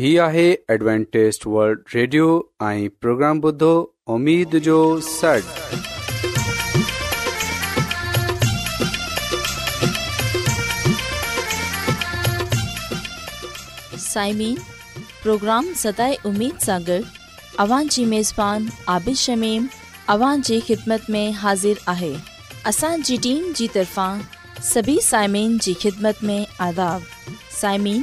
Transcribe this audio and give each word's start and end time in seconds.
هي 0.00 0.10
آهي 0.26 0.42
Adventist 0.72 1.42
world 1.54 1.80
radio 1.94 2.26
۽ 2.66 2.84
programme 3.04 3.40
بدو 3.46 3.70
اميد 4.12 4.54
جو 4.66 4.76
سڙ 5.06 5.40
سائمين 14.04 14.54
پروگرام 15.22 15.66
ستاي 15.82 16.14
اميد 16.30 16.62
ساغر 16.68 17.00
اوان 17.64 17.88
جي 17.96 18.04
ميزبان 18.14 18.66
ابيش 18.96 19.24
شميم 19.30 19.66
اوان 20.14 20.46
جي 20.50 20.60
خدمت 20.70 21.10
۾ 21.18 21.22
حاضر 21.42 21.82
آهي 21.96 22.12
اسان 22.72 23.04
جي 23.10 23.20
ٽيم 23.28 23.52
جي 23.60 23.68
طرفان 23.78 24.24
سڀي 24.72 24.96
سائمين 25.12 25.58
جي 25.68 25.76
خدمت 25.86 26.24
۾ 26.32 26.38
آداب 26.68 27.36
سائمين 27.60 28.02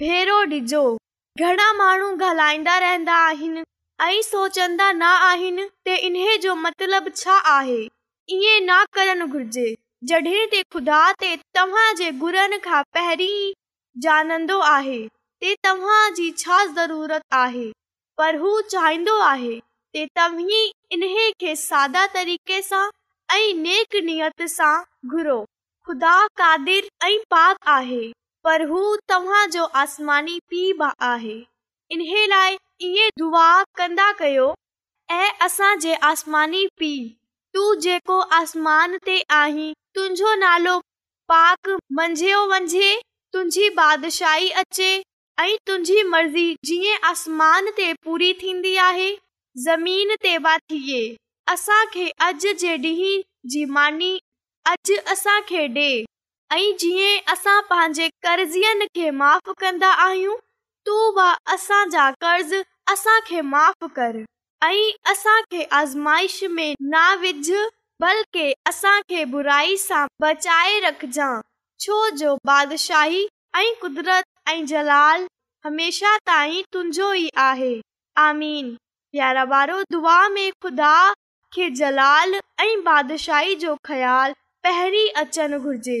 घणा 0.00 1.72
माण्हू 1.72 2.06
ॻाल्हाईंदा 2.20 2.78
रहंदा 2.80 3.14
आहिनि 3.26 3.62
ऐं 4.04 4.20
सोचंदा 4.22 4.90
न 4.92 5.02
आहिनि 5.02 5.66
त 5.86 5.88
इन्हे 6.06 6.36
जो 6.42 6.54
मतलबु 6.62 7.10
छा 7.16 7.36
आहे 7.56 7.80
ईअं 8.36 8.66
न 8.66 8.82
करणु 8.94 9.26
घुरिजे 9.26 9.74
पहिरीं 12.94 13.52
जानंदो 14.06 14.58
आहे 14.76 15.06
छा 16.42 16.64
ज़रूरत 16.74 17.24
आहे 17.44 17.70
पर 18.18 18.36
हू 18.40 18.60
चाहींदो 18.72 19.16
आहे 19.28 20.04
तव्हां 20.16 21.30
खे 21.40 21.54
सादा 21.56 22.04
तरीक़े 22.14 22.60
सां 22.70 22.88
पाक 27.30 27.56
आहे 27.76 28.04
पर 28.44 28.62
हू 28.70 28.96
जो 29.52 29.62
आसमानी 29.80 30.38
पी 30.50 30.72
बि 30.80 30.88
आहे 31.06 31.34
इन 31.92 32.00
लाइ 32.30 32.56
ईअं 32.82 33.10
दुआ 33.18 33.46
कंदा 33.78 34.10
कयो 34.18 34.52
ऐं 35.12 35.30
असांजे 35.46 35.94
आसमानी 36.10 36.66
पीउ 36.78 37.08
तूं 37.54 37.80
जेको 37.80 38.18
आसमान 38.40 38.96
ते 39.06 39.20
आहीं 39.40 39.72
तुंहिंजो 39.94 40.34
नालो 40.44 40.78
पाक 41.28 41.70
मंझयो 41.98 42.44
मंझि 42.50 42.94
तुंहिंजी 43.32 43.68
बादशाही 43.76 44.50
अचे 44.62 44.92
ऐं 45.42 45.56
तुंहिंजी 45.66 46.02
मर्ज़ी 46.14 46.48
जीअं 46.66 46.98
आसमान 47.10 47.70
ते 47.76 47.92
पूरी 48.04 48.32
थींदी 48.42 48.76
आहे 48.88 49.10
ज़मीन 49.64 50.14
ते 50.22 50.38
बि 50.46 50.56
थिए 50.70 51.02
असांखे 51.54 52.08
अॼु 52.28 52.52
जे 52.64 52.76
ॾींहं 52.86 53.20
जी 53.54 53.64
मानी 53.78 54.16
अॼु 54.70 54.96
असांखे 55.12 55.66
ॾे 55.80 55.92
ऐं 56.52 56.72
जीअं 56.80 57.32
असां 57.32 57.60
पंहिंजे 57.70 58.08
कर्ज़ियनि 58.24 58.86
खे 58.96 59.10
माफ़ु 59.10 59.52
कंदा 59.60 59.88
आहियूं 60.06 60.36
तूं 60.86 61.04
बि 61.16 61.56
जा 61.92 62.10
कर्ज़ 62.24 62.54
खे 63.28 63.40
माफ़ 63.52 63.84
कर 63.98 64.16
ऐं 64.64 64.92
असांखे 65.12 65.62
आज़माइश 65.78 66.42
में 66.56 66.74
न 66.92 67.14
विझ 67.20 67.50
बल्कि 68.00 68.52
असांखे 68.68 69.24
बुराई 69.34 69.76
सां 69.86 70.06
बचाए 70.22 70.78
रखजांइ 70.86 71.40
छो 71.84 72.08
जो 72.22 72.34
बादिशाही 72.46 73.26
ऐं 73.56 73.72
क़ुदरत 73.82 74.24
ऐं 74.48 74.64
जलाल 74.72 75.26
हमेशह 75.66 76.16
ताईं 76.26 76.62
तुंहिंजो 76.72 77.12
ई 77.14 77.28
आहे 77.48 77.74
आमीन 78.28 78.76
यारहं 79.20 79.46
वारो 79.50 79.82
दुआ 79.92 80.20
में 80.36 80.50
ख़ुदा 80.62 80.94
खे 81.54 81.70
जलाल 81.82 82.34
ऐं 82.64 82.82
बादशाही 82.90 83.54
जो 83.64 83.76
ख़्यालु 83.88 84.34
पहिरीं 84.66 85.08
अचणु 85.24 85.58
घुरिजे 85.60 86.00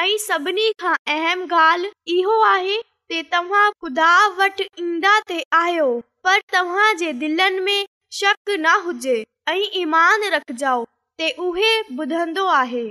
सभिनी 0.00 0.70
खां 0.80 0.94
अहम 1.14 1.44
गुदा 3.84 4.06
आहियो 5.52 5.88
पर 6.24 6.38
तव्हांजे 6.52 7.12
दिलनि 7.22 7.84
शक 8.18 8.50
न 8.50 8.66
हुजे 8.84 9.22
ॿुधंदो 11.44 12.46
आहे 12.46 12.90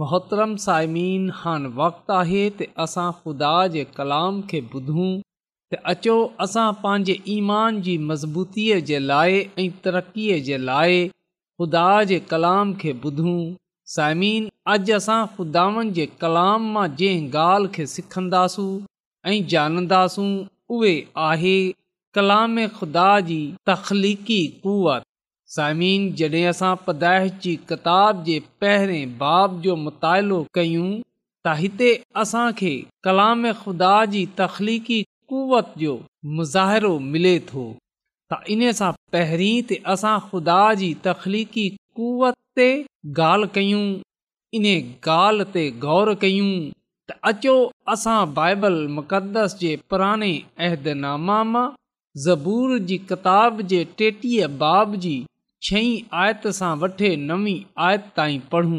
मोहतरम 0.00 0.52
साइमन 0.62 1.24
हान 1.38 1.64
वक़्तु 1.80 2.12
आहे 2.18 2.42
त 2.50 2.66
असां 2.84 3.06
ख़ुदा 3.16 3.48
जे 3.72 3.80
कलाम 3.96 4.36
खे 4.52 4.60
ॿुधूं 4.74 5.08
त 5.08 5.80
अचो 5.92 6.14
असां 6.44 6.68
पंहिंजे 6.84 7.16
ईमान 7.32 7.80
जी 7.88 7.96
मज़बूतीअ 8.12 8.78
जे 8.92 9.00
लाइ 9.10 9.36
ऐं 9.42 9.66
तरक़ीअ 9.86 10.38
जे 10.48 10.60
लाइ 10.70 11.02
ख़ुदा 11.08 11.84
जे 12.12 12.20
कलाम 12.30 12.72
खे 12.84 12.94
ॿुधूं 13.04 13.36
साइमन 13.96 14.48
अॼु 14.76 14.96
असां 15.00 15.20
خداون 15.34 15.92
जे 16.00 16.06
कलाम 16.24 16.72
मां 16.76 16.86
जंहिं 16.98 17.30
ॻाल्हि 17.44 17.74
खे 17.78 17.86
सिखंदासूं 17.94 18.68
ऐं 19.28 19.38
ॼाणंदासूं 19.56 20.28
उहे 20.76 20.94
आहे 21.30 21.56
कलाम 22.18 22.56
ख़ुदा 22.82 23.08
जी 23.32 23.40
तख़लीक़ी 23.72 24.42
कुवत 24.64 25.08
साइमिन 25.54 26.04
जॾहिं 26.18 26.42
असां 26.50 26.68
पदादाइश 26.84 27.32
जी 27.44 27.50
किताब 27.70 28.20
जे 28.26 28.34
पहिरें 28.64 29.14
बाब 29.22 29.56
जो 29.64 29.72
मुतालो 29.86 30.36
कयूं 30.58 30.84
त 30.84 31.54
हिते 31.62 31.88
असां 32.22 32.44
कलाम 33.08 33.42
ख़ुदा 33.64 33.90
जी 34.14 34.22
तख़लीक़ी 34.38 34.96
कुवत 35.32 35.74
जो 35.82 35.92
मुज़ाहिरो 36.38 36.92
मिले 37.10 37.32
थो 37.50 37.64
त 37.64 38.54
इन 38.56 38.62
सां 38.80 38.88
पहिरीं 39.16 39.78
असां 39.96 40.12
ख़ुदा 40.28 40.56
जी 40.84 40.88
तख़लीक़ी 41.08 41.64
कुवत 42.00 42.38
ते 42.60 42.68
ॻाल्हि 43.24 43.48
कयूं 43.58 43.82
इन 44.60 44.64
ॻाल्हि 45.16 45.46
ते 45.56 45.64
ग़ौर 45.82 46.12
कयूं 46.22 46.46
त 47.10 47.16
अचो 47.32 47.54
असां 47.96 48.14
बाइबल 48.38 48.78
मुक़दस 49.00 49.56
जे 49.64 49.74
पुराणे 49.92 50.32
अहदनामा 50.70 51.36
मां 51.52 51.66
ज़बूर 52.28 52.74
जी 52.92 52.98
किताब 53.12 53.62
जे 53.74 53.82
टेटीह 54.02 54.48
बाब 54.64 54.98
जी 55.06 55.14
छहीं 55.66 55.94
आयत 56.20 56.46
सां 56.58 56.68
वठे 56.82 57.08
नवी 57.24 57.52
आयत 57.88 58.06
ताईं 58.18 58.38
पढ़ूं 58.54 58.78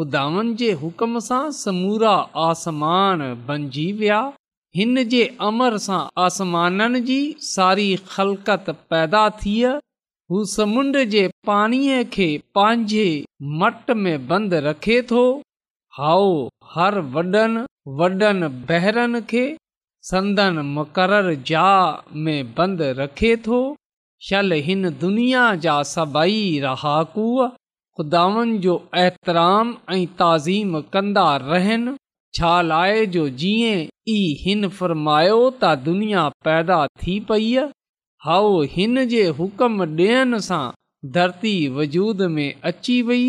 हुदानि 0.00 0.54
जे 0.62 0.70
हुकम 0.80 1.14
सां 1.26 1.40
समूरा 1.58 2.14
आसमान 2.44 3.22
बणिजी 3.50 3.84
विया 4.00 4.16
हिन 4.78 5.02
जे 5.12 5.20
अमर 5.50 5.76
सां 5.86 6.00
आसमाननि 6.24 7.02
जी 7.10 7.18
सारी 7.50 7.86
खलकत 8.14 8.72
पैदा 8.94 9.22
थियूं 9.44 10.42
समुंड 10.56 11.00
जे 11.14 11.22
पाणीअ 11.50 12.00
खे 12.16 12.28
पंहिंजे 12.58 13.04
मट 13.62 13.90
में 14.02 14.14
बंदि 14.32 14.62
रखे 14.68 15.00
थो 15.12 15.22
हाओ 16.00 16.26
हर 16.74 16.98
वॾनि 17.16 17.64
वॾनि 18.00 18.52
बहिरनि 18.72 19.22
खे 19.34 19.44
संदन 20.12 20.58
मुक़ररु 20.78 21.38
जा 21.52 21.68
में 22.26 22.38
बंदि 22.60 22.92
रखे 23.02 23.36
थो 23.48 23.60
शल 24.26 24.52
हिन 24.66 24.88
दुनिया 25.00 25.42
जा 25.64 25.74
सभई 25.94 26.40
रहाकू 26.62 27.24
ख़ुदाउनि 27.98 28.56
जो 28.64 28.74
अहतराम 29.02 29.72
ऐं 29.96 30.06
ताज़ीम 30.22 30.80
कंदा 30.96 31.26
रहनि 31.42 31.94
छा 32.38 32.60
लाए 32.70 33.04
जो 33.16 33.28
जीअं 33.42 33.84
ई 34.16 34.18
हिन 34.40 34.68
फ़र्मायो 34.80 35.36
त 35.62 35.70
दुनिया 35.84 36.24
पैदा 36.50 36.80
थी 37.04 37.18
पेई 37.30 37.54
हाउ 38.28 38.58
हिन 38.74 39.04
जे 39.14 39.22
हुकम 39.40 39.84
डि॒यनि 40.00 40.40
सां 40.50 40.60
धरती 41.18 41.54
वजूद 41.80 42.22
में 42.38 42.48
अची 42.72 43.00
वई 43.12 43.24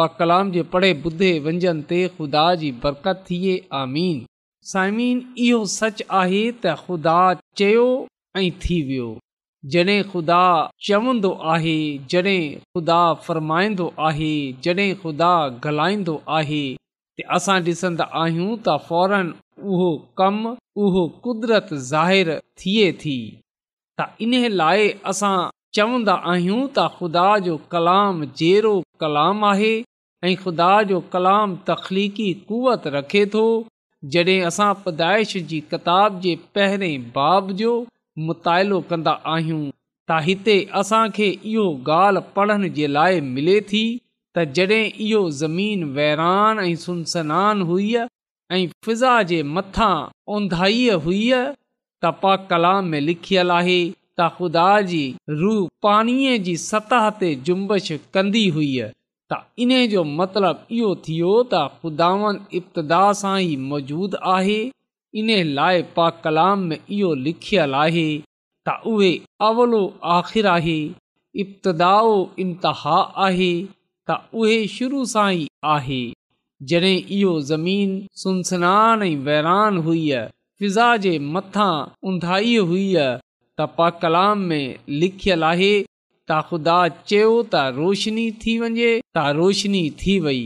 पा 0.00 0.06
कलाम 0.20 0.52
जे 0.58 0.62
पढ़े 0.74 0.92
ॿुधे 1.10 1.32
वंजन 1.48 1.82
ते 1.92 2.02
खुदा 2.18 2.46
जी 2.62 2.70
बरकत 2.84 3.24
थिए 3.30 3.56
आमीन 3.84 4.20
साइमीन 4.74 5.24
इहो 5.50 5.64
सच 5.80 6.08
आहे 6.22 6.46
त 6.64 6.80
ख़ुदा 6.86 7.18
चयो 7.62 7.86
ऐं 8.44 8.50
थी 8.66 8.82
वियो 8.92 9.14
जॾहिं 9.72 10.02
ख़ुदा 10.10 10.40
चवंदो 10.86 11.30
आहे 11.52 11.76
जॾहिं 12.10 12.40
ख़ुदा 12.58 12.98
फ़र्माईंदो 13.26 13.92
आहे 14.08 14.32
जॾहिं 14.64 14.94
ख़ुदा 15.02 15.30
ॻाल्हाईंदो 15.64 16.16
आहे 16.38 16.60
त 17.20 17.24
असां 17.36 17.56
ॾिसंदा 17.68 18.04
आहियूं 18.22 18.50
त 18.50 18.76
फौरन 18.86 19.32
उहो 19.70 19.90
कमु 20.20 20.52
उहो 20.82 21.04
قدرت 21.24 21.68
ज़ाहिर 21.92 22.28
थिए 22.62 22.88
थी 23.04 23.16
त 23.98 24.08
इन 24.24 24.58
लाइ 24.62 24.90
असां 25.12 25.34
चवंदा 25.78 26.16
आहियूं 26.32 26.60
त 26.66 26.88
ख़ुदा 26.98 27.26
जो 27.46 27.56
कलाम 27.76 28.20
जहिड़ो 28.42 28.74
कलाम 29.04 29.44
आहे 29.52 29.72
ऐं 29.78 30.36
ख़ुदा 30.44 30.70
जो 30.92 31.00
कलाम 31.16 31.56
तख़लीकी 31.70 32.28
कुवत 32.50 32.86
रखे 32.98 33.24
थो 33.36 33.46
जॾहिं 34.16 34.38
असां 34.52 34.70
पैदाइश 34.86 35.36
जी 35.52 35.60
किताब 35.74 36.20
जे 36.28 36.36
पहिरें 36.58 37.10
बाब 37.18 37.52
जो 37.62 37.74
मुतालो 38.24 38.78
कंदा 38.90 39.12
आहियूं 39.34 39.62
त 40.10 40.18
हिते 40.26 40.52
असांखे 40.80 41.26
इहो 41.52 41.64
ॻाल्हि 41.94 42.22
पढ़ण 42.36 42.66
जे 42.76 42.86
लाइ 42.96 43.20
मिले 43.34 43.58
थी 43.70 43.80
त 44.36 44.44
जॾहिं 44.58 44.92
इहो 45.06 45.20
ज़मीन 45.42 45.82
वैरान 45.98 46.58
ऐं 46.64 46.74
सुनसनानु 46.84 47.66
हुई 47.70 47.90
ऐं 48.04 48.62
फिज़ा 48.86 49.12
जे 49.32 49.42
मथां 49.56 49.92
ओंधाईअ 50.36 50.94
हुई 51.08 51.22
त 51.40 52.14
पा 52.22 52.34
कलाम 52.52 52.88
में 52.94 53.00
लिखियलु 53.08 53.54
आहे 53.58 53.78
त 54.18 54.28
ख़ुदा 54.38 54.68
जी 54.92 55.02
रूह 55.42 55.60
पाणीअ 55.88 56.38
जी 56.48 56.56
सतह 56.64 57.08
ते 57.22 57.32
जुम्बश 57.50 57.92
कंदी 58.18 58.44
हुई 58.58 58.72
त 59.32 59.40
इन 59.66 59.76
जो 59.96 60.04
मतिलबु 60.20 60.66
इहो 60.78 60.94
थियो 61.08 61.34
त 61.52 61.62
ख़ुदानि 61.82 62.42
इब्तिदा 62.62 63.04
सां 63.24 63.36
ई 63.50 63.56
मौजूदु 63.70 64.22
आहे 64.36 64.58
इन्हीअ 65.20 65.44
लाइ 65.56 65.82
पा 65.96 66.08
कलाम 66.24 66.58
में 66.68 66.78
इहो 66.90 67.10
لکھیا 67.26 67.64
आहे 67.84 68.22
त 68.66 68.82
उहे 68.92 69.10
अवलो 69.48 69.80
आख़िर 70.16 70.46
आहे 70.46 70.78
इब्तिदा 71.42 71.96
इंतिहा 72.44 72.96
आहे 73.26 73.52
त 73.66 74.18
उहे 74.40 74.56
शुरू 74.76 75.04
सां 75.12 75.28
ई 75.32 75.46
आहे 75.74 76.00
जॾहिं 76.70 76.96
इहो 77.18 77.32
ज़मीन 77.50 77.92
सुनसनान 78.22 79.02
ऐं 79.02 79.16
वेरान 79.30 79.78
हुई 79.86 80.02
फिज़ा 80.58 80.88
जे 81.06 81.14
मथां 81.34 81.72
उंधाई 82.10 82.56
हुई 82.72 82.84
त 82.96 83.68
पा 83.78 83.88
कलाम 84.04 84.42
में 84.50 84.76
लिखियलु 85.04 85.46
आहे 85.52 85.72
त 85.84 86.40
ख़ुदा 86.50 86.78
चयो 87.12 87.30
त 87.54 87.62
रोशनी 87.78 88.26
थी 88.44 88.58
वञे 88.64 88.92
त 89.00 89.26
रोशिनी 89.40 89.84
थी 90.02 90.18
वई 90.28 90.44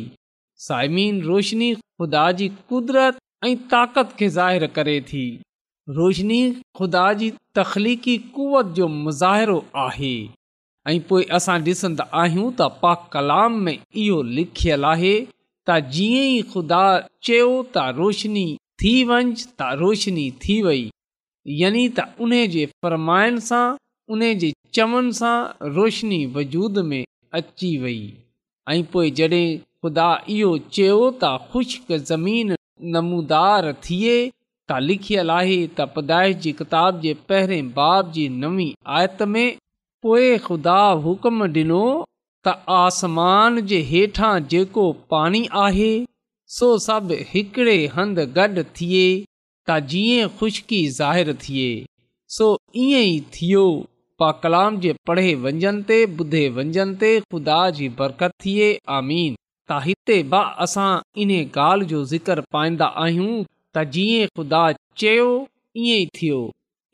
साइमीन 0.68 1.22
रोशिनी 1.32 1.70
ख़ुदा 1.84 2.24
जी 2.40 2.48
क़ुदरत 2.72 3.26
ऐं 3.46 3.56
ताक़त 3.70 4.10
खे 4.18 4.28
ज़ाहिर 4.28 4.66
करे 4.76 5.00
थी 5.10 5.20
रोशनी 5.98 6.40
ख़ुदा 6.78 7.04
जी 7.20 7.30
तख़लीकी 7.58 8.16
कुवत 8.34 8.72
जो 8.76 8.88
मुज़ाहिरो 8.88 9.58
आहे 9.84 10.14
ऐं 10.88 11.00
पोइ 11.08 11.22
असां 11.38 11.56
ॾिसंदा 11.68 12.04
आहियूं 12.22 12.50
त 12.58 12.68
पाक 12.82 13.08
कलाम 13.14 13.56
में 13.68 13.76
इहो 14.02 14.18
लिखियलु 14.40 14.86
आहे 14.90 15.14
त 15.22 15.78
जीअं 15.96 16.26
ई 16.26 16.42
ख़ुदा 16.52 16.82
चयो 17.30 17.48
त 17.76 17.86
रोशनी 18.00 18.44
थी 18.82 18.92
वञि 19.12 19.32
त 19.46 19.70
रोशनी 19.86 20.26
थी 20.44 20.58
वई 20.68 20.84
यानी 21.62 21.86
त 21.98 22.08
उन 22.26 22.38
जे 22.58 22.66
फ़रमाइण 22.84 23.38
सां 23.50 23.64
उन्हे 24.16 24.34
जे 24.44 24.52
चवण 24.80 25.10
सां 25.22 25.34
रोशनी 25.80 26.20
वजूद 26.38 26.84
में 26.92 27.02
अची 27.40 27.72
वई 27.88 28.00
ऐं 28.76 28.80
पोइ 28.96 29.10
जॾहिं 29.22 29.44
ख़ुदा 29.60 30.08
इहो 30.38 30.56
चयो 30.80 31.04
त 31.24 31.36
ख़ुश्क 31.50 31.92
ज़मीन 32.12 32.56
नमूदार 32.94 33.72
थिए 33.88 34.12
त 34.68 34.76
लिखियल 34.88 35.30
आहे 35.34 35.56
त 35.66 35.88
पदाइश 35.96 36.36
जी 36.44 36.52
किताब 36.60 37.00
जे 37.04 37.14
पहिरें 37.30 37.70
बाब 37.78 38.12
जी 38.16 38.28
नवी 38.44 38.66
आयत 38.98 39.22
में 39.32 39.48
पोइ 40.06 40.28
ख़ुदा 40.46 40.78
हुकुम 41.06 41.42
ॾिनो 41.48 41.80
त 42.46 42.54
आसमान 42.82 43.60
जे 43.72 43.80
हेठां 43.90 44.32
जेको 44.54 44.86
पाणी 45.14 45.42
आहे 45.64 45.90
सो 46.58 46.70
सभु 46.86 47.18
हिकड़े 47.32 47.74
हंधि 47.96 48.26
गॾु 48.38 48.62
थिए 48.78 49.02
त 49.70 49.78
जीअं 49.94 50.30
ख़ुश्की 50.40 50.80
ज़ाहिरु 51.00 51.34
थिए 51.46 51.68
सो 52.38 52.48
ईअं 52.86 53.04
ई 53.10 53.20
थियो 53.36 53.66
पा 54.22 54.30
कलाम 54.44 54.80
जे 54.86 54.94
पढ़े 55.10 55.28
वञनि 55.44 55.74
ते 55.90 56.00
ॿुधे 56.22 56.46
वञनि 56.60 56.88
ते 57.04 57.12
ख़ुदा 57.26 57.60
जी 57.80 57.88
बरकत 58.00 58.36
थिए 58.46 58.72
आमीन 59.00 59.36
त 59.70 59.74
हिते 59.84 60.14
ब 60.30 60.38
असां 60.64 60.92
इन 61.22 61.30
ॻाल्हि 61.56 61.86
जो 61.90 61.98
ज़िक्र 62.12 62.42
पाईंदा 62.54 62.86
आहियूं 63.02 63.34
त 63.76 63.82
जीअं 63.96 64.30
ख़ुदा 64.36 64.60
चयो 65.02 65.26
ईअं 65.82 65.98
ई 65.98 66.06
थियो 66.18 66.38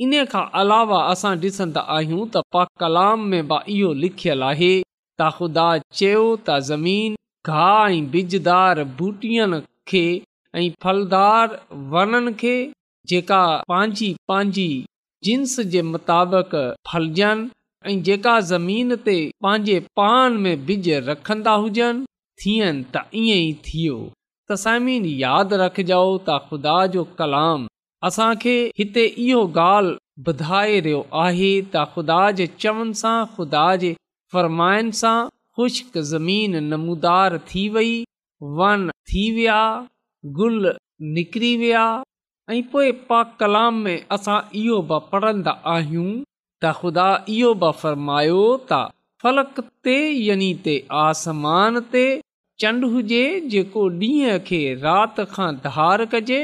इन 0.06 0.12
खां 0.33 0.42
अलावा 0.62 0.99
असां 1.12 1.33
ॾिसंदा 1.45 1.85
आहियूं 1.95 2.26
त 2.35 2.42
पा 2.56 2.64
कलाम 2.83 3.23
में 3.30 3.47
बि 3.52 3.61
इहो 3.76 3.92
लिखियल 4.00 4.42
आहे 4.49 4.73
त 5.21 5.30
ख़ुदा 5.37 5.64
चयो 6.00 6.25
त 6.49 6.56
ज़मीन 6.71 7.14
घाह 7.52 7.95
ऐं 7.95 8.11
बिजदार 8.16 8.83
बूटीअ 9.00 9.47
खे 9.92 10.02
ऐं 10.61 10.64
फलदार 10.87 11.54
वणनि 11.95 12.33
खे 12.42 12.54
जेका 13.15 13.41
पंहिंजी 13.75 14.10
पंहिंजी 14.32 14.67
जिन्स 15.30 15.54
जे 15.76 15.82
मुताबिक़ 15.95 16.52
फलजनि 16.91 17.49
ऐं 17.91 17.97
जेका 18.10 18.36
ज़मीन 18.50 18.97
ते 19.08 19.17
पंहिंजे 19.49 19.78
पान 20.02 20.39
में 20.49 20.54
बिज 20.71 20.91
रखंदा 21.08 21.56
हुजनि 21.65 22.04
थियनि 22.43 22.81
त 22.95 23.03
ईअं 23.23 23.39
ई 23.43 23.53
थियो 23.67 23.97
तसमीन 24.53 25.05
यादि 25.27 25.59
रखजो 25.63 26.01
त 26.01 26.39
ख़ुदा 26.49 26.75
जो 26.97 27.05
कलाम 27.21 27.63
असांखे 28.09 28.57
हिते 28.81 29.05
इहो 29.27 29.41
ॻाल्हि 29.69 30.25
ॿुधाए 30.31 30.77
रहियो 30.87 31.01
आहे 31.25 31.49
त 31.73 31.85
ख़ुदा 31.95 32.19
जे 32.41 32.47
चवण 32.65 32.91
सां 33.03 33.17
ख़ुदा 33.37 33.65
जे 33.85 33.91
फ़र्माइनि 34.35 34.95
सां 35.03 35.17
ख़ुश्क 35.59 35.97
ज़मीन 36.11 36.59
नमूदार 36.67 37.39
थी 37.53 37.65
वई 37.77 37.95
वन 38.61 38.85
थी 39.13 39.25
विया 39.39 39.59
गुल 40.41 40.61
निकिरी 41.19 41.51
विया 41.65 41.83
ऐं 42.55 42.63
पोइ 42.73 42.93
पाक 43.11 43.33
कलाम 43.43 43.81
में 43.89 43.99
असां 44.19 44.39
इहो 44.63 44.79
बि 44.93 45.01
पढ़ंदा 45.15 45.57
आहियूं 45.75 46.09
त 46.21 46.77
ख़ुदा 46.83 47.09
इहो 47.39 47.55
बि 47.65 47.73
फ़रमायो 47.83 48.43
था 48.71 48.83
फलक 49.25 49.61
ते 49.89 49.99
यानी 50.29 50.55
ते 50.69 50.77
आसमान 51.07 51.83
ते 51.97 52.07
चंड 52.62 52.84
हुजे 52.92 53.23
जेको 53.52 53.80
ॾींहं 54.02 54.36
खे 54.50 54.58
राति 54.84 55.25
खां 55.32 55.49
धार 55.64 56.04
कजे 56.12 56.36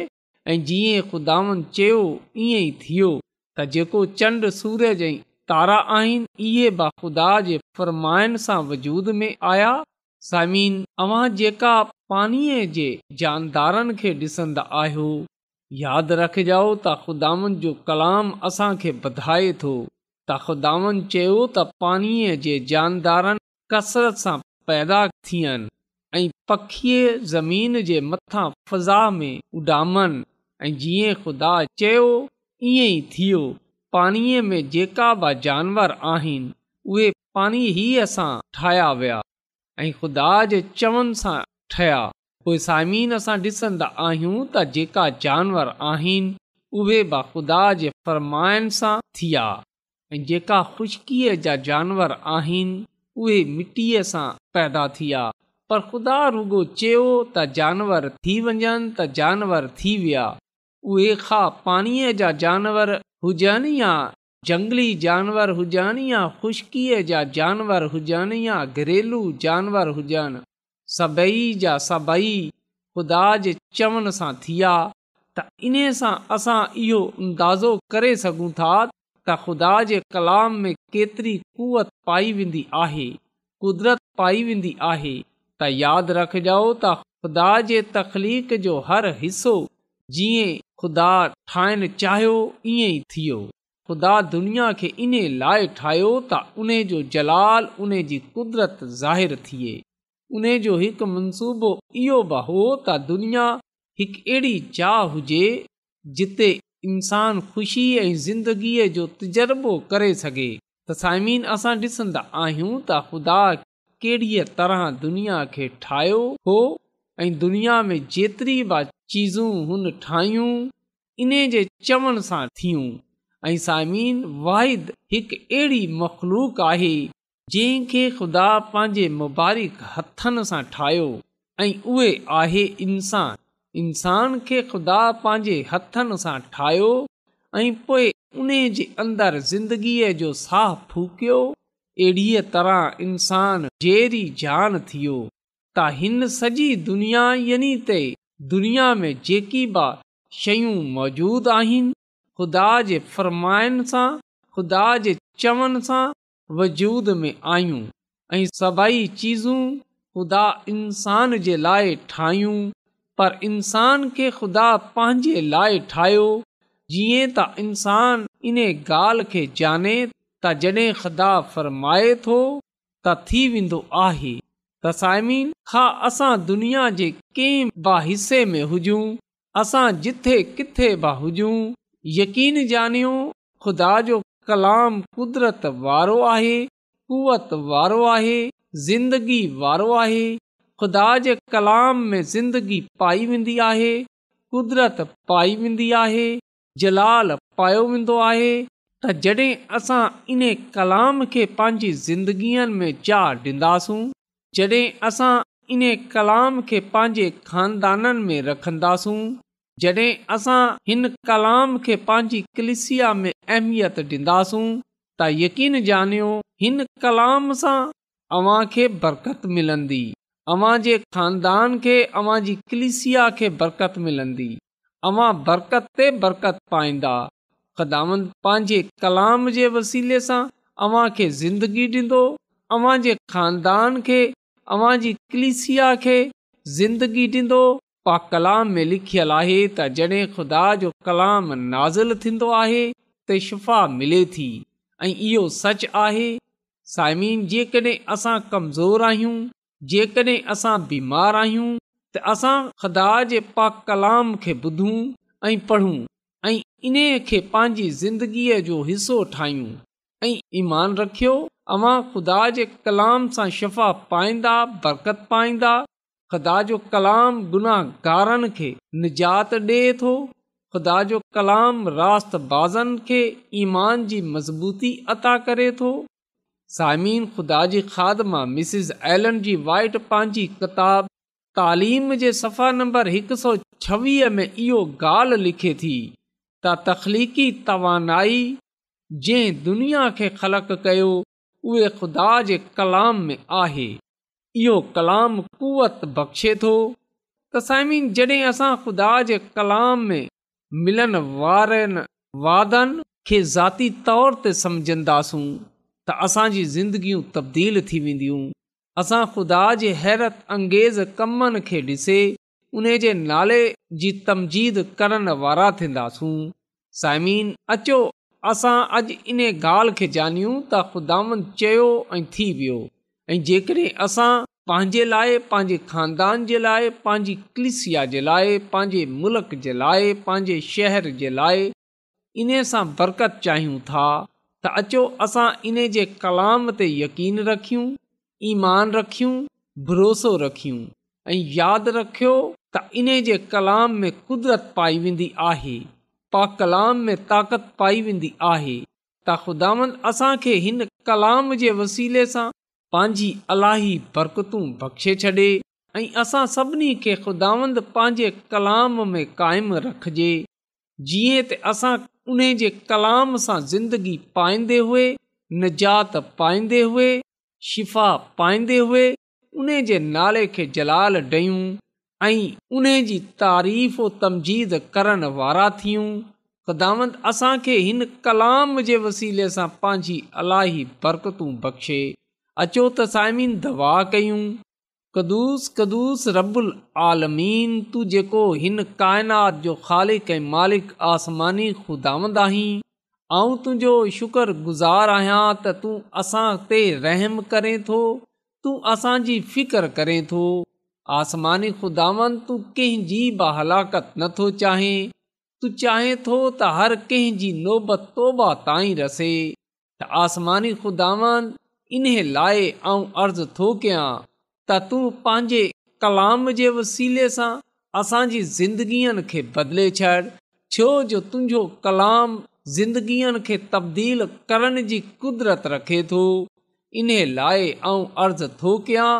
ऐं 0.52 0.56
जीअं 0.70 1.04
खुदावन 1.12 1.62
चयो 1.78 2.00
ईअं 2.46 2.64
ई 2.64 2.70
थियो 2.82 3.08
त 3.60 3.66
जेको 3.76 4.02
चंड 4.22 4.48
सूरज 4.58 4.98
जईं 5.04 5.16
तारा 5.52 5.76
आहिनि 6.00 6.48
इहे 6.48 6.68
बाख़ुदा 6.82 7.28
जे 7.48 7.56
फ़र्माइनि 7.78 8.42
सां 8.46 8.58
वजूद 8.72 9.08
में 9.22 9.30
आया 9.54 9.70
समीन 10.28 10.76
तव्हां 11.02 11.22
जेका 11.40 11.72
पाणीअ 12.14 12.58
जे 12.78 12.86
जानदारनि 13.24 13.96
खे 14.04 14.12
ॾिसंदा 14.26 14.66
आहियो 14.84 15.08
यादि 15.82 16.20
रखजाउ 16.24 16.68
त 16.86 16.94
खुदावन 17.08 17.56
जो 17.64 17.74
कलाम 17.90 18.34
असांखे 18.50 18.94
वधाए 19.06 19.52
थो 19.64 19.74
त 19.88 20.42
ख़ुदान 20.46 21.02
चयो 21.16 21.32
त 21.58 21.70
पाणीअ 21.84 22.36
जे 22.48 22.58
जानदारनि 22.74 23.46
कसरत 23.74 24.20
सां 24.28 24.40
पैदा 24.70 24.98
थियनि 25.30 25.70
ऐं 26.14 26.28
पखीअ 26.48 27.16
ज़मीन 27.32 27.80
जे 27.90 28.00
मथां 28.10 28.48
फज़ा 28.70 29.02
में 29.18 29.38
उॾामनि 29.60 30.24
ऐं 30.66 30.72
जीअं 30.82 31.14
ख़ुदा 31.22 31.52
चयो 31.80 32.04
ईअं 32.70 32.90
ई 32.96 33.00
थियो 33.14 33.38
पाणीअ 33.94 34.42
में 34.48 34.60
जेका 34.74 35.08
बि 35.22 35.32
जानवर 35.46 35.90
आहिनि 36.12 36.52
उहे 36.92 37.08
पाणी 37.36 37.60
ई 37.68 37.86
असां 38.04 38.30
ठाहिया 38.58 38.90
विया 39.00 39.20
ऐं 39.84 39.90
ख़ुदा 40.00 40.28
जे 40.52 40.60
चवण 40.82 41.12
सां 41.22 41.38
ठहिया 41.74 42.02
उहे 42.46 42.58
साइमीन 42.68 43.12
असां 43.20 43.38
ॾिसंदा 43.50 43.90
आहियूं 44.08 44.36
त 44.54 44.64
जेका 44.76 45.08
जानवर 45.26 45.72
आहिनि 45.92 46.32
उहे 46.82 47.02
ख़ुदा 47.34 47.62
जे 47.84 47.92
फर्मायन 48.08 48.68
सां 48.80 48.94
थिया 49.20 49.46
ऐं 50.14 50.24
जेका 50.32 50.62
खु़श्कीअ 50.76 51.38
जा 51.48 51.56
जानवर 51.70 52.16
आहिनि 52.40 52.78
उहे 53.24 53.44
मिटीअ 53.58 54.02
सां 54.14 54.26
पैदा 54.56 54.86
थिया 54.98 55.30
पर 55.72 55.80
ख़ुदा 55.90 56.16
रुगो 56.34 56.58
चयो 56.80 57.02
त 57.34 57.44
जानवर 57.58 58.08
थी 58.26 58.32
वञनि 58.46 58.70
त 58.96 59.04
जानवर 59.18 59.68
थी 59.76 59.92
विया 60.02 60.24
उहे 60.94 61.12
खां 61.20 61.44
पाणीअ 61.68 62.08
जा 62.22 62.30
जानवर 62.42 62.92
हुजनि 63.26 63.70
या 63.80 63.92
जंगली 64.50 64.86
जानवर 65.04 65.50
हुजनि 65.60 66.04
या 66.10 66.20
ख़ुश्कीअ 66.42 66.98
जा 67.12 67.22
जानवर 67.38 67.86
हुजनि 67.94 68.40
या 68.46 68.56
घरेलू 68.82 69.20
जानवर 69.46 69.92
हुजनि 70.00 70.42
सभेई 70.98 71.46
जा 71.64 71.76
सभई 71.86 72.34
ख़ुदा 72.98 73.22
जे 73.48 73.54
चवण 73.80 74.12
सां 74.20 74.30
थीया 74.46 74.74
त 74.92 75.48
इन 75.70 75.78
सां 76.04 76.12
असां 76.38 76.58
इहो 76.84 77.00
अंदाज़ो 77.22 77.72
करे 77.98 78.12
सघूं 78.26 78.50
था 78.62 78.72
त 78.84 79.40
ख़ुदा 79.48 79.74
जे 79.92 80.02
कलाम 80.20 80.62
में 80.66 80.72
केतिरी 80.98 81.36
कुवत 81.62 81.96
पाई 82.12 82.36
वेंदी 82.42 82.66
आहे 82.86 83.10
क़ुदिरत 83.16 84.08
पाई 84.22 84.48
वेंदी 84.52 84.78
आहे 84.94 85.18
त 85.62 85.66
यादि 85.84 86.12
रखजो 86.18 86.60
त 86.84 86.92
ख़ुदा 87.24 87.50
जे 87.70 88.56
जो 88.66 88.72
हर 88.86 89.06
हिसो 89.18 89.50
जीअं 90.16 90.50
ख़ुदा 90.82 91.10
ठाहिणु 91.52 91.88
चाहियो 92.02 92.32
ईअं 92.72 92.94
ई 92.94 93.00
थियो 93.14 93.36
ख़ुदा 93.90 94.14
दुनिया 94.32 94.72
खे 94.80 94.90
इन 95.06 95.14
लाइ 95.44 95.66
ठाहियो 95.80 96.08
त 96.32 96.58
उन 96.64 96.72
जो 96.92 97.02
जलाल 97.16 97.68
उन 97.86 97.96
जी 98.12 98.18
कुदरत 98.38 98.82
ज़ाहिरु 99.02 99.36
थिए 99.50 99.74
उन 100.38 100.50
जो 100.66 100.76
हिकु 100.84 101.10
मनसूबो 101.14 101.70
इहो 102.04 102.18
बि 102.34 102.42
हो 102.50 102.60
त 102.80 102.96
दुनिया 103.14 103.46
हिकु 104.02 104.38
अहिड़ी 104.38 105.40
जिते 106.20 106.50
इंसान 106.90 107.40
ख़ुशी 107.54 107.86
ऐं 108.04 108.12
ज़िंदगीअ 108.28 108.90
जो 108.94 109.06
तजुर्बो 109.18 109.78
करे 109.94 110.12
सघे 110.24 110.50
तसाइमीन 110.90 111.44
असां 111.56 111.74
ॾिसंदा 111.86 112.28
आहियूं 112.46 112.74
त 112.88 113.02
ख़ुदा 113.10 113.36
कहिड़ीअ 114.02 114.44
तरह 114.58 114.80
दुनिया 115.02 115.44
खे 115.54 115.66
ठाहियो 115.82 116.18
हो 116.48 116.54
ऐं 117.24 117.28
दुनिया 117.42 117.74
में 117.88 117.98
जेतिरी 118.14 118.56
बि 118.70 118.82
चीज़ूं 119.14 119.50
हुन 119.66 119.90
ठाहियूं 120.04 120.48
इन 121.24 121.32
जे 121.52 121.62
चवण 121.90 122.18
सां 122.28 122.40
थियूं 122.62 122.86
ऐं 123.50 123.56
साइमीन 123.66 124.24
वाहिद 124.48 124.90
हिकु 125.12 125.36
अहिड़ी 125.42 125.82
मखलूक 126.02 126.60
आहे 126.70 126.92
जंहिंखे 127.54 128.02
ख़ुदा 128.18 128.48
पंहिंजे 128.74 129.06
मुबारक 129.20 129.78
हथनि 129.94 130.44
सां 130.52 130.62
ठाहियो 130.76 131.06
ऐं 131.66 131.70
उहे 131.94 132.10
आहे 132.42 132.64
इंसान 132.88 133.42
इंसान 133.84 134.38
खे 134.48 134.62
ख़ुदा 134.74 135.00
पंहिंजे 135.24 135.58
हथनि 135.72 136.18
सां 136.26 136.36
ठाहियो 136.56 136.92
ऐं 137.62 137.70
पोइ 137.90 138.10
उन 138.42 138.52
जे 138.80 138.88
अंदरि 139.06 139.46
ज़िंदगीअ 139.54 140.12
जो 140.24 140.32
साहु 140.46 140.76
फूकियो 140.94 141.40
अहिड़ीअ 142.00 142.40
तरह 142.52 143.04
इंसान 143.06 143.64
जहिड़ी 143.84 144.20
जान 144.42 144.78
थियो 144.90 145.16
त 145.78 145.88
हिन 145.96 146.26
सॼी 146.36 146.68
दुनिया 146.86 147.24
यनि 147.48 147.72
ते 147.90 147.96
दुनिया 148.52 148.86
में 149.00 149.10
जेकी 149.28 149.64
बि 149.74 149.86
शयूं 150.44 150.72
मौजूदु 150.98 151.50
आहिनि 151.54 151.92
ख़ुदा 152.40 152.64
जे 152.90 152.98
फ़र्माइण 153.16 153.82
सां 153.92 154.06
ख़ुदा 154.56 154.84
जे 155.06 155.14
चवण 155.44 155.78
सां 155.90 156.00
वजूद 156.62 157.12
में 157.24 157.32
आहियूं 157.56 157.82
ऐं 158.32 158.40
सभई 158.60 159.06
चीज़ूं 159.24 159.58
ख़ुदा 159.74 160.46
इंसान 160.74 161.38
जे 161.48 161.56
लाइ 161.66 161.94
ठाहियूं 162.14 162.56
पर 163.20 163.38
इंसान 163.50 164.08
खे 164.18 164.30
ख़ुदा 164.40 164.66
पंहिंजे 164.96 165.40
लाइ 165.56 165.80
ठाहियो 165.94 166.26
जीअं 166.96 167.30
त 167.38 167.64
इंसान 167.66 168.26
इन 168.52 168.64
ॻाल्हि 168.70 169.30
खे 169.34 169.44
जाने 169.62 169.94
त 170.44 170.52
जॾहिं 170.62 170.92
ख़ुदा 171.00 171.30
फरमाए 171.50 172.06
थो 172.22 172.36
त 172.60 173.12
थी 173.26 173.42
वेंदो 173.52 173.76
आहे 174.04 174.30
त 174.38 174.92
साइम 175.00 175.28
हा 175.74 175.82
असां 176.08 176.30
दुनिया 176.46 176.86
जे 177.00 177.06
कंहिं 177.38 177.68
बा 177.88 177.98
हिसे 178.06 178.40
में 178.54 178.62
हुजूं 178.72 179.02
असां 179.62 179.84
जिथे 180.06 180.34
किथे 180.60 180.88
बि 181.04 181.12
हुजूं 181.20 181.54
यकीन 182.18 182.58
ॼानियो 182.72 183.12
ख़ुदा 183.66 183.92
जो 184.08 184.18
कलाम 184.50 184.98
कुदरत 185.20 185.66
वारो 185.86 186.18
आहे 186.32 186.56
कुवत 187.12 187.52
वारो 187.70 188.00
आहे 188.14 188.34
ज़िंदगी 188.86 189.40
वारो 189.64 189.88
आहे 190.04 190.24
ख़ुदा 190.82 191.06
जे 191.28 191.36
कलाम 191.56 192.02
में 192.14 192.20
ज़िंदगी 192.34 192.80
पाई 193.04 193.26
वेंदी 193.32 193.56
आहे 193.70 193.92
क़ुदिरत 194.54 195.00
पाई 195.32 195.56
वेंदी 195.62 195.90
आहे 196.04 196.26
जलाल 196.84 197.36
पायो 197.62 197.86
वेंदो 197.92 198.18
आहे 198.30 198.50
त 199.04 199.12
जॾहिं 199.22 199.52
असां 199.76 200.02
इन 200.32 200.42
कलाम 200.74 201.16
खे 201.32 201.44
पंहिंजी 201.60 201.88
ज़िंदगीअनि 202.08 202.74
में 202.80 202.98
जा 203.08 203.20
ॾींदासूं 203.46 204.00
जॾहिं 204.58 204.92
असां 205.08 205.32
इन 205.76 205.82
कलाम 206.12 206.60
खे 206.68 206.80
पंहिंजे 206.92 207.24
ख़ानदाननि 207.48 208.22
में 208.26 208.42
रखंदासूं 208.50 209.16
जॾहिं 209.84 210.12
असां 210.36 210.60
हिन 210.88 211.02
कलाम 211.30 211.76
खे 211.86 211.96
पंहिंजी 212.10 212.40
कलिसिया 212.56 213.08
में 213.22 213.32
अहमियत 213.32 213.98
ॾींदासूं 214.14 214.64
त 215.20 215.30
यकीन 215.42 215.80
ॼानियो 215.90 216.30
हिन 216.62 216.78
कलाम 217.06 217.52
सां 217.64 217.76
अव्हां 218.38 218.60
खे 218.76 218.86
बरक़त 219.06 219.46
मिलंदी 219.56 220.02
अव्हां 220.54 220.74
जे 220.88 220.96
ख़ानदान 221.16 221.78
खे 221.88 221.96
अव्हां 222.22 222.38
जी 222.48 222.54
कलिसिया 222.74 223.28
खे 223.40 223.50
बरकत 223.64 223.98
मिलंदी 224.06 224.48
अवां 225.10 225.30
बरकत 225.50 225.92
ते 226.00 226.10
बरकत 226.26 226.66
पाईंदा 226.76 227.16
ख़ुदाम 227.78 228.10
पंहिंजे 228.46 228.78
कलाम 229.02 229.50
जे 229.58 229.66
वसीले 229.76 230.18
सां 230.28 230.40
अव्हां 230.86 231.04
खे 231.18 231.28
ज़िंदगी 231.42 231.84
ॾींदो 231.98 232.18
अवां 232.76 232.96
जे 233.06 233.14
खानदान 233.34 233.94
खे 234.08 234.18
अवां 234.76 234.90
जी 235.04 235.12
कलिसिया 235.34 235.86
खे 236.02 236.16
ज़िंदगी 236.80 237.24
ॾींदो 237.38 237.60
पा 238.08 238.16
कलाम 238.32 238.72
में 238.78 238.84
लिखियल 238.90 239.32
आहे 239.38 239.56
त 239.78 239.88
जॾहिं 240.00 240.24
ख़ुदा 240.36 240.64
जो 240.84 240.92
कलाम 241.08 241.52
नाज़िल 241.72 242.16
थींदो 242.24 242.50
आहे 242.58 242.82
त 242.92 243.38
शिफ़ा 243.46 243.80
मिले 243.98 244.20
थी 244.36 244.48
ऐं 245.04 245.12
इहो 245.14 245.44
सच 245.58 245.86
आहे 246.04 246.28
साइमिन 246.96 247.46
जेकॾहिं 247.54 247.96
असां 248.16 248.36
कमज़ोर 248.54 249.06
आहियूं 249.10 249.34
जेकॾहिं 249.94 250.38
असां 250.56 250.74
बीमार 250.94 251.40
आहियूं 251.44 251.68
त 252.14 252.26
असां 252.34 252.54
ख़ुदा 252.84 253.08
जे 253.34 253.42
पाकलाम 253.60 254.34
खे 254.46 254.60
ॿुधूं 254.68 254.96
ऐं 255.52 255.58
पढ़ूं 255.72 255.98
ऐं 256.44 256.58
इन्हीअ 256.88 257.18
खे 257.26 257.38
पंहिंजी 257.52 257.90
ज़िंदगीअ 258.02 258.58
जो 258.68 258.76
हिसो 258.88 259.16
ठाहियूं 259.32 259.74
ऐं 260.24 260.30
ईमान 260.60 260.96
रखियो 261.00 261.32
अवां 261.74 261.96
ख़ुदा 262.14 262.38
जे 262.56 262.64
कलाम 262.86 263.26
सां 263.36 263.48
शफ़ा 263.58 263.90
पाईंदा 264.14 264.54
बरकत 264.86 265.20
पाईंदा 265.30 265.70
ख़ुदा 266.32 266.54
जो 266.70 266.78
कलाम 266.94 267.36
गुनाहगारनि 267.52 268.48
खे 268.56 268.70
निजात 269.04 269.54
ॾिए 269.58 269.92
थो 270.00 270.14
ख़ुदा 270.76 270.96
जो 271.12 271.20
कलाम 271.38 271.84
राताज़नि 271.98 272.98
खे 273.10 273.20
ईमान 273.62 274.06
जी 274.14 274.18
मज़बूती 274.38 274.90
अता 275.14 275.34
करे 275.50 275.66
थो 275.82 275.90
साइमिन 276.78 277.26
ख़ुदा 277.36 277.60
जी 277.76 277.82
खादमा 277.94 278.40
मां 278.44 278.56
मिसिस 278.56 278.90
एलम 279.18 279.38
जी 279.46 279.54
वाइट 279.70 279.96
पंहिंजी 280.10 280.46
किताब 280.58 281.12
तालिम 281.60 282.10
जे 282.24 282.32
सफ़ा 282.42 282.72
नंबर 282.82 283.12
हिकु 283.18 283.40
सौ 283.44 283.54
छवीह 283.88 284.30
में 284.40 284.44
इहो 284.52 284.82
ॻाल्हि 285.12 285.40
लिखे 285.46 285.72
थी 285.84 285.94
त 286.64 286.72
तख़लीक़ी 286.88 287.46
तवानाई 287.68 288.36
जंहिं 289.26 289.62
दुनिया 289.68 290.02
खे 290.18 290.28
ख़लक 290.40 290.68
कयो 290.86 291.08
उहे 291.70 291.88
ख़ुदा 292.00 292.26
जे 292.50 292.58
कलाम 292.80 293.20
में 293.30 293.38
आहे 293.62 293.86
इहो 294.62 294.76
कलाम 294.98 295.40
कुवत 295.62 296.04
बख़्शे 296.18 296.54
थो 296.64 296.74
त 297.54 297.62
साइमिन 297.70 298.12
जॾहिं 298.18 298.40
असां 298.52 298.70
ख़ुदा 298.84 299.10
जे 299.30 299.38
कलाम 299.58 300.06
में 300.12 300.28
मिलण 300.86 301.16
वारनि 301.42 302.04
वादनि 302.46 303.02
खे 303.30 303.42
ज़ाती 303.54 303.88
तौर 304.10 304.40
ते 304.46 304.52
सम्झंदासूं 304.60 305.44
त 305.44 306.18
असांजी 306.28 306.64
ज़िंदगियूं 306.76 307.24
तब्दील 307.38 307.82
थी 307.90 308.00
वेंदियूं 308.06 308.40
असां 309.04 309.22
ख़ुदा 309.34 309.64
जे 309.82 309.92
हैरत 310.04 310.38
अंगेज़ 310.58 311.02
कमनि 311.22 311.60
खे 311.72 311.82
ॾिसे 311.94 312.20
उन 312.76 312.84
जे 312.98 313.12
नाले 313.14 313.58
जी 314.02 314.10
तमजीद 314.26 314.78
करण 314.98 315.28
वारा 315.42 315.70
थींदासूं 315.80 316.30
साइमीन 317.00 317.52
अचो 317.74 317.98
असां 318.50 318.76
अॼु 318.98 319.14
इन 319.32 319.40
ॻाल्हि 319.48 319.94
खे 319.98 320.06
जानियूं 320.14 320.54
त 320.54 320.74
ख़ुदान 320.92 321.42
चयो 321.62 321.84
ऐं 322.14 322.22
थी 322.36 322.46
वियो 322.60 322.78
ऐं 323.34 323.38
जेकॾहिं 323.48 323.90
असां 324.06 324.30
पंहिंजे 324.70 325.04
लाइ 325.10 325.36
पंहिंजे 325.50 325.76
खानदान 325.90 326.46
जे 326.52 326.58
लाइ 326.68 326.88
पंहिंजी 327.04 327.34
कलिसिया 327.58 328.04
जे 328.14 328.20
लाइ 328.30 328.58
पंहिंजे 328.72 329.04
मुल्क 329.20 329.54
जे 329.66 329.72
लाइ 329.82 330.12
पंहिंजे 330.28 330.58
शहर 330.68 331.10
जे 331.24 331.30
लाइ 331.40 331.70
इन 332.44 332.52
सां 332.72 332.84
बरकत 333.00 333.40
चाहियूं 333.48 333.78
था 333.92 334.06
त 334.64 334.74
अचो 334.82 335.04
असां 335.28 335.46
इन 335.72 335.82
जे 335.98 336.04
कलाम 336.24 336.70
ते 336.80 336.90
यकीन 337.02 337.44
रखियूं 337.52 337.84
ईमान 338.54 338.96
रखियूं 339.00 339.34
भरोसो 339.90 340.34
रखियूं 340.46 340.82
ऐं 341.30 341.40
यादि 341.60 341.96
रखियो 342.00 342.34
त 342.74 342.82
इन 343.00 343.08
जे 343.24 343.36
कलाम 343.52 343.94
में 344.02 344.10
कुदरत 344.28 344.72
पाई 344.76 344.98
वेंदी 344.98 345.30
आहे 345.48 345.78
पा 346.36 346.44
कलाम 346.60 346.98
में 347.08 347.16
ताक़त 347.32 347.64
पाई 347.80 348.00
वेंदी 348.06 348.30
आहे 348.50 348.76
त 349.26 349.34
ख़ुदावंद 349.42 349.98
असांखे 350.10 350.54
हिन 350.66 350.84
कलाम 351.08 351.54
जे 351.62 351.70
वसीले 351.80 352.22
सां 352.34 352.44
पंहिंजी 352.96 353.28
अलाही 353.54 353.92
बरकतूं 354.16 354.62
बख़्शे 354.80 355.14
छॾे 355.24 355.46
ऐं 356.00 356.06
असां 356.24 356.44
सभिनी 356.54 356.88
खे 357.04 357.14
ख़ुदांद 357.26 357.82
पंहिंजे 357.98 358.30
कलाम 358.56 358.98
में 359.12 359.22
काइमु 359.42 359.82
रखिजे 359.88 360.30
जीअं 361.12 361.44
त 361.52 361.60
असां 361.74 361.92
उन 362.36 362.42
जे 362.64 362.72
कलाम 362.94 363.36
सां 363.48 363.58
ज़िंदगी 363.74 364.16
पाईंदे 364.40 364.80
हुए 364.90 365.04
निजात 365.66 366.18
पाईंदे 366.42 366.82
हुए 366.94 367.08
शिफ़ा 367.74 368.10
पाईंदे 368.42 368.80
हुए 368.90 369.04
उन 369.62 369.72
जे 369.92 370.02
नाले 370.18 370.46
खे 370.58 370.68
जलाल 370.76 371.22
ॾेयूं 371.38 371.62
ऐं 372.22 372.50
उन 372.78 372.84
जी 373.06 373.18
तारीफ़ 373.42 374.00
वमज़ीद 374.00 374.80
करण 374.94 375.24
वारा 375.38 375.68
थियूं 375.78 376.04
ख़ुदांद 376.68 377.12
असांखे 377.26 377.76
हिन 377.86 378.04
कलाम 378.26 378.74
जे 378.90 378.96
वसीले 379.06 379.46
सां 379.54 379.66
पंहिंजी 379.84 380.16
अलाई 380.42 380.84
बरकतूं 381.06 381.48
बख़्शे 381.64 381.96
अचो 382.64 382.84
त 382.90 383.06
साइमीन 383.16 383.56
दवा 383.66 383.90
कयूं 384.14 384.38
कदुूस 385.18 385.66
कदुस 385.80 386.28
रबुल 386.38 386.70
आलमीन 387.08 387.74
तूं 387.94 388.04
जेको 388.14 388.44
हिन 388.64 388.82
काइनात 389.02 389.58
जो 389.68 389.74
ख़ालिक़ 389.90 390.30
ऐं 390.38 390.40
मालिकु 390.56 390.96
आसमानी 391.10 391.66
ख़ुदांद 391.84 392.40
आहीं 392.48 392.70
ऐं 393.40 393.62
तुंहिंजो 393.66 394.00
शुक्रगुज़ारु 394.22 395.18
आहियां 395.20 395.42
त 395.62 395.78
तूं 395.86 395.98
असां 396.24 396.48
ते 396.72 396.82
रहम 397.08 397.44
करें 397.54 397.74
थो 397.90 398.00
तूं 398.66 398.80
असांजी 398.96 399.40
फिकिर 399.54 399.90
करें 399.98 400.18
थो 400.34 400.46
आसमानी 401.10 401.70
ख़ुदावन 401.80 402.36
तूं 402.48 402.56
कंहिंजी 402.76 403.20
बि 403.38 403.46
हलाकत 403.56 404.12
नथो 404.18 404.50
चाहे 404.62 404.92
तूं 405.62 405.70
चाहे 405.82 406.14
थो 406.26 406.36
त 406.50 406.68
हर 406.76 406.94
कंहिंजी 407.12 407.52
नोबत 407.62 408.04
तोबा 408.18 408.46
ताईं 408.66 408.94
रसे 409.00 409.30
त 409.54 410.08
आसमानी 410.24 410.72
ख़ुदावन 410.84 411.50
इन 411.98 412.06
लाइ 412.36 412.62
ऐं 412.68 413.00
अर्ज़ु 413.22 413.46
थो 413.58 413.72
कयां 413.86 414.04
त 414.20 414.78
तूं 414.92 415.02
पंहिंजे 415.26 415.62
कलाम 416.06 416.50
जे 416.62 416.68
वसीले 416.78 417.26
सां 417.38 417.50
असांजी 418.02 418.42
ज़िंदगीअ 418.60 419.26
खे 419.34 419.42
बदिले 419.58 419.88
छॾ 420.02 420.14
छो 420.76 420.88
जो 421.14 421.20
तुंहिंजो 421.34 421.64
कलाम 421.88 422.38
ज़िंदगीअ 422.78 423.34
खे 423.50 423.60
तब्दील 423.74 424.28
करण 424.54 424.82
जी 424.94 425.02
कुदरत 425.26 425.68
रखे 425.76 426.02
थो 426.14 426.24
इन 427.04 427.12
लाइ 427.40 427.70
ऐं 427.72 428.00
अर्ज़ु 428.28 428.52
थो 428.64 428.78
कयां 428.90 429.12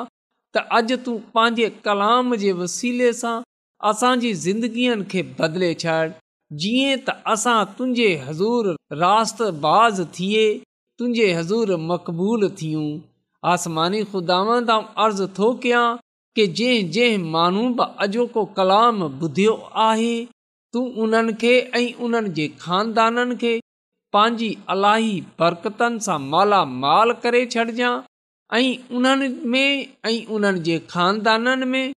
त 0.55 0.62
अॼु 0.79 0.97
तूं 1.05 1.15
पंहिंजे 1.37 1.67
कलाम 1.85 2.33
जे 2.41 2.51
वसीले 2.57 3.07
सां 3.21 3.35
असांजी 3.91 4.33
ज़िंदगीअ 4.41 4.97
खे 5.12 5.21
बदिले 5.38 5.71
छॾ 5.83 5.95
जीअं 6.65 6.99
त 7.07 7.15
असां 7.35 7.55
तुंहिंजे 7.79 8.09
हज़ूर 8.25 8.69
बाज़ 9.62 10.03
थिए 10.19 10.43
तुंहिंजे 10.99 11.31
हज़ूर 11.38 11.73
मक़बूल 11.93 12.45
थियूं 12.61 12.85
आसमानी 13.55 14.03
ख़ुदावंद 14.12 14.71
तां 14.73 14.79
अर्ज़ु 15.07 15.31
थो 15.41 15.51
कयां 15.65 15.87
की 16.38 16.47
जंहिं 16.61 16.85
जंहिं 16.99 17.25
माण्हू 17.38 17.65
बि 17.81 17.88
अॼोको 18.09 18.45
कलाम 18.61 19.01
ॿुधियो 19.09 19.59
आहे 19.88 20.15
तूं 20.75 20.85
उन्हनि 21.07 21.35
खे 21.45 21.55
ऐं 21.81 21.87
उन्हनि 22.09 22.37
जे 22.41 22.49
खानदाननि 22.69 23.41
खे 23.45 23.55
पंहिंजी 24.17 24.53
अलाही 24.77 25.12
बरकतनि 25.41 26.07
सां 26.09 26.21
मालामाल 26.35 27.19
करे 27.25 27.43
छॾिजांइ 27.57 28.03
ऐं 28.55 28.77
उन्हनि 28.97 29.29
में 29.53 29.95
ऐं 30.07 30.25
उन्हनि 30.37 30.61
जे 30.67 30.79
ख़ानदाननि 30.91 31.67
में 31.75 31.93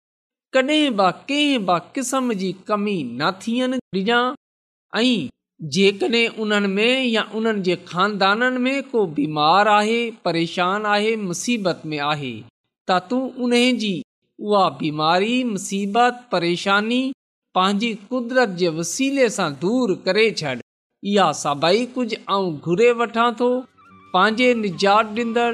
कॾहिं 0.58 0.92
बि 0.98 0.98
कंहिं 0.98 1.60
बि 1.68 1.80
क़िस्म 1.96 2.34
जी 2.42 2.52
कमी 2.68 2.94
न 3.22 3.32
थियनि 3.44 3.80
विञां 3.96 4.22
ऐं 5.00 5.30
जेकॾहिं 5.78 6.28
उन्हनि 6.44 6.68
में 6.78 7.04
या 7.16 7.24
उन्हनि 7.40 7.62
जे 7.68 7.76
ख़ानदाननि 7.92 8.60
में 8.68 8.84
को 8.92 9.06
बीमार 9.20 9.68
आहे 9.80 10.00
परेशान 10.26 10.86
आहे 10.94 11.16
मुसीबत 11.28 11.82
में 11.92 11.98
आहे 12.12 12.34
त 12.90 13.00
तूं 13.10 13.22
उन 13.44 13.52
जी 13.84 13.94
उहा 14.48 14.64
बीमारी 14.80 15.36
मुसीबत 15.54 16.26
परेशानी 16.32 17.04
पंहिंजी 17.56 17.94
कुदरत 18.16 18.50
जे 18.64 18.70
वसीले 18.80 19.30
सां 19.38 19.52
दूरि 19.66 19.96
करे 20.08 20.30
छॾ 20.42 20.56
इहा 21.14 21.32
सभई 21.46 21.86
कुझु 21.98 22.42
घुरे 22.70 22.92
वठां 23.02 23.32
थो 23.42 23.54
पंहिंजे 24.16 24.54
निजात 24.66 25.14
ॾींदड़ 25.20 25.54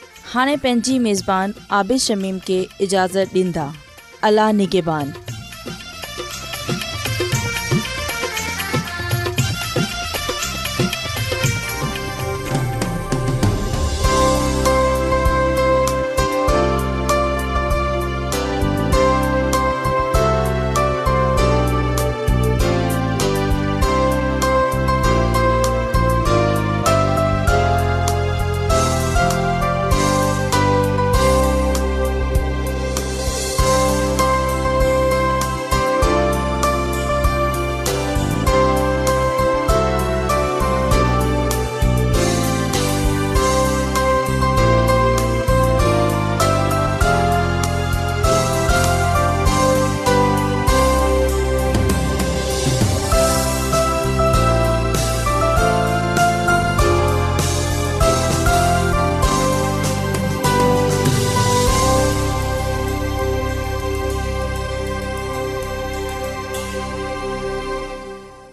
हाँ 0.33 0.45
पंहिंजी 0.47 0.97
मेज़बान 1.05 1.53
आबिद 1.77 1.97
शमीम 1.99 2.37
के 2.49 2.61
इजाज़त 2.85 3.33
दींदा 3.33 3.71
अला 4.23 4.51
निगेबान 4.61 5.30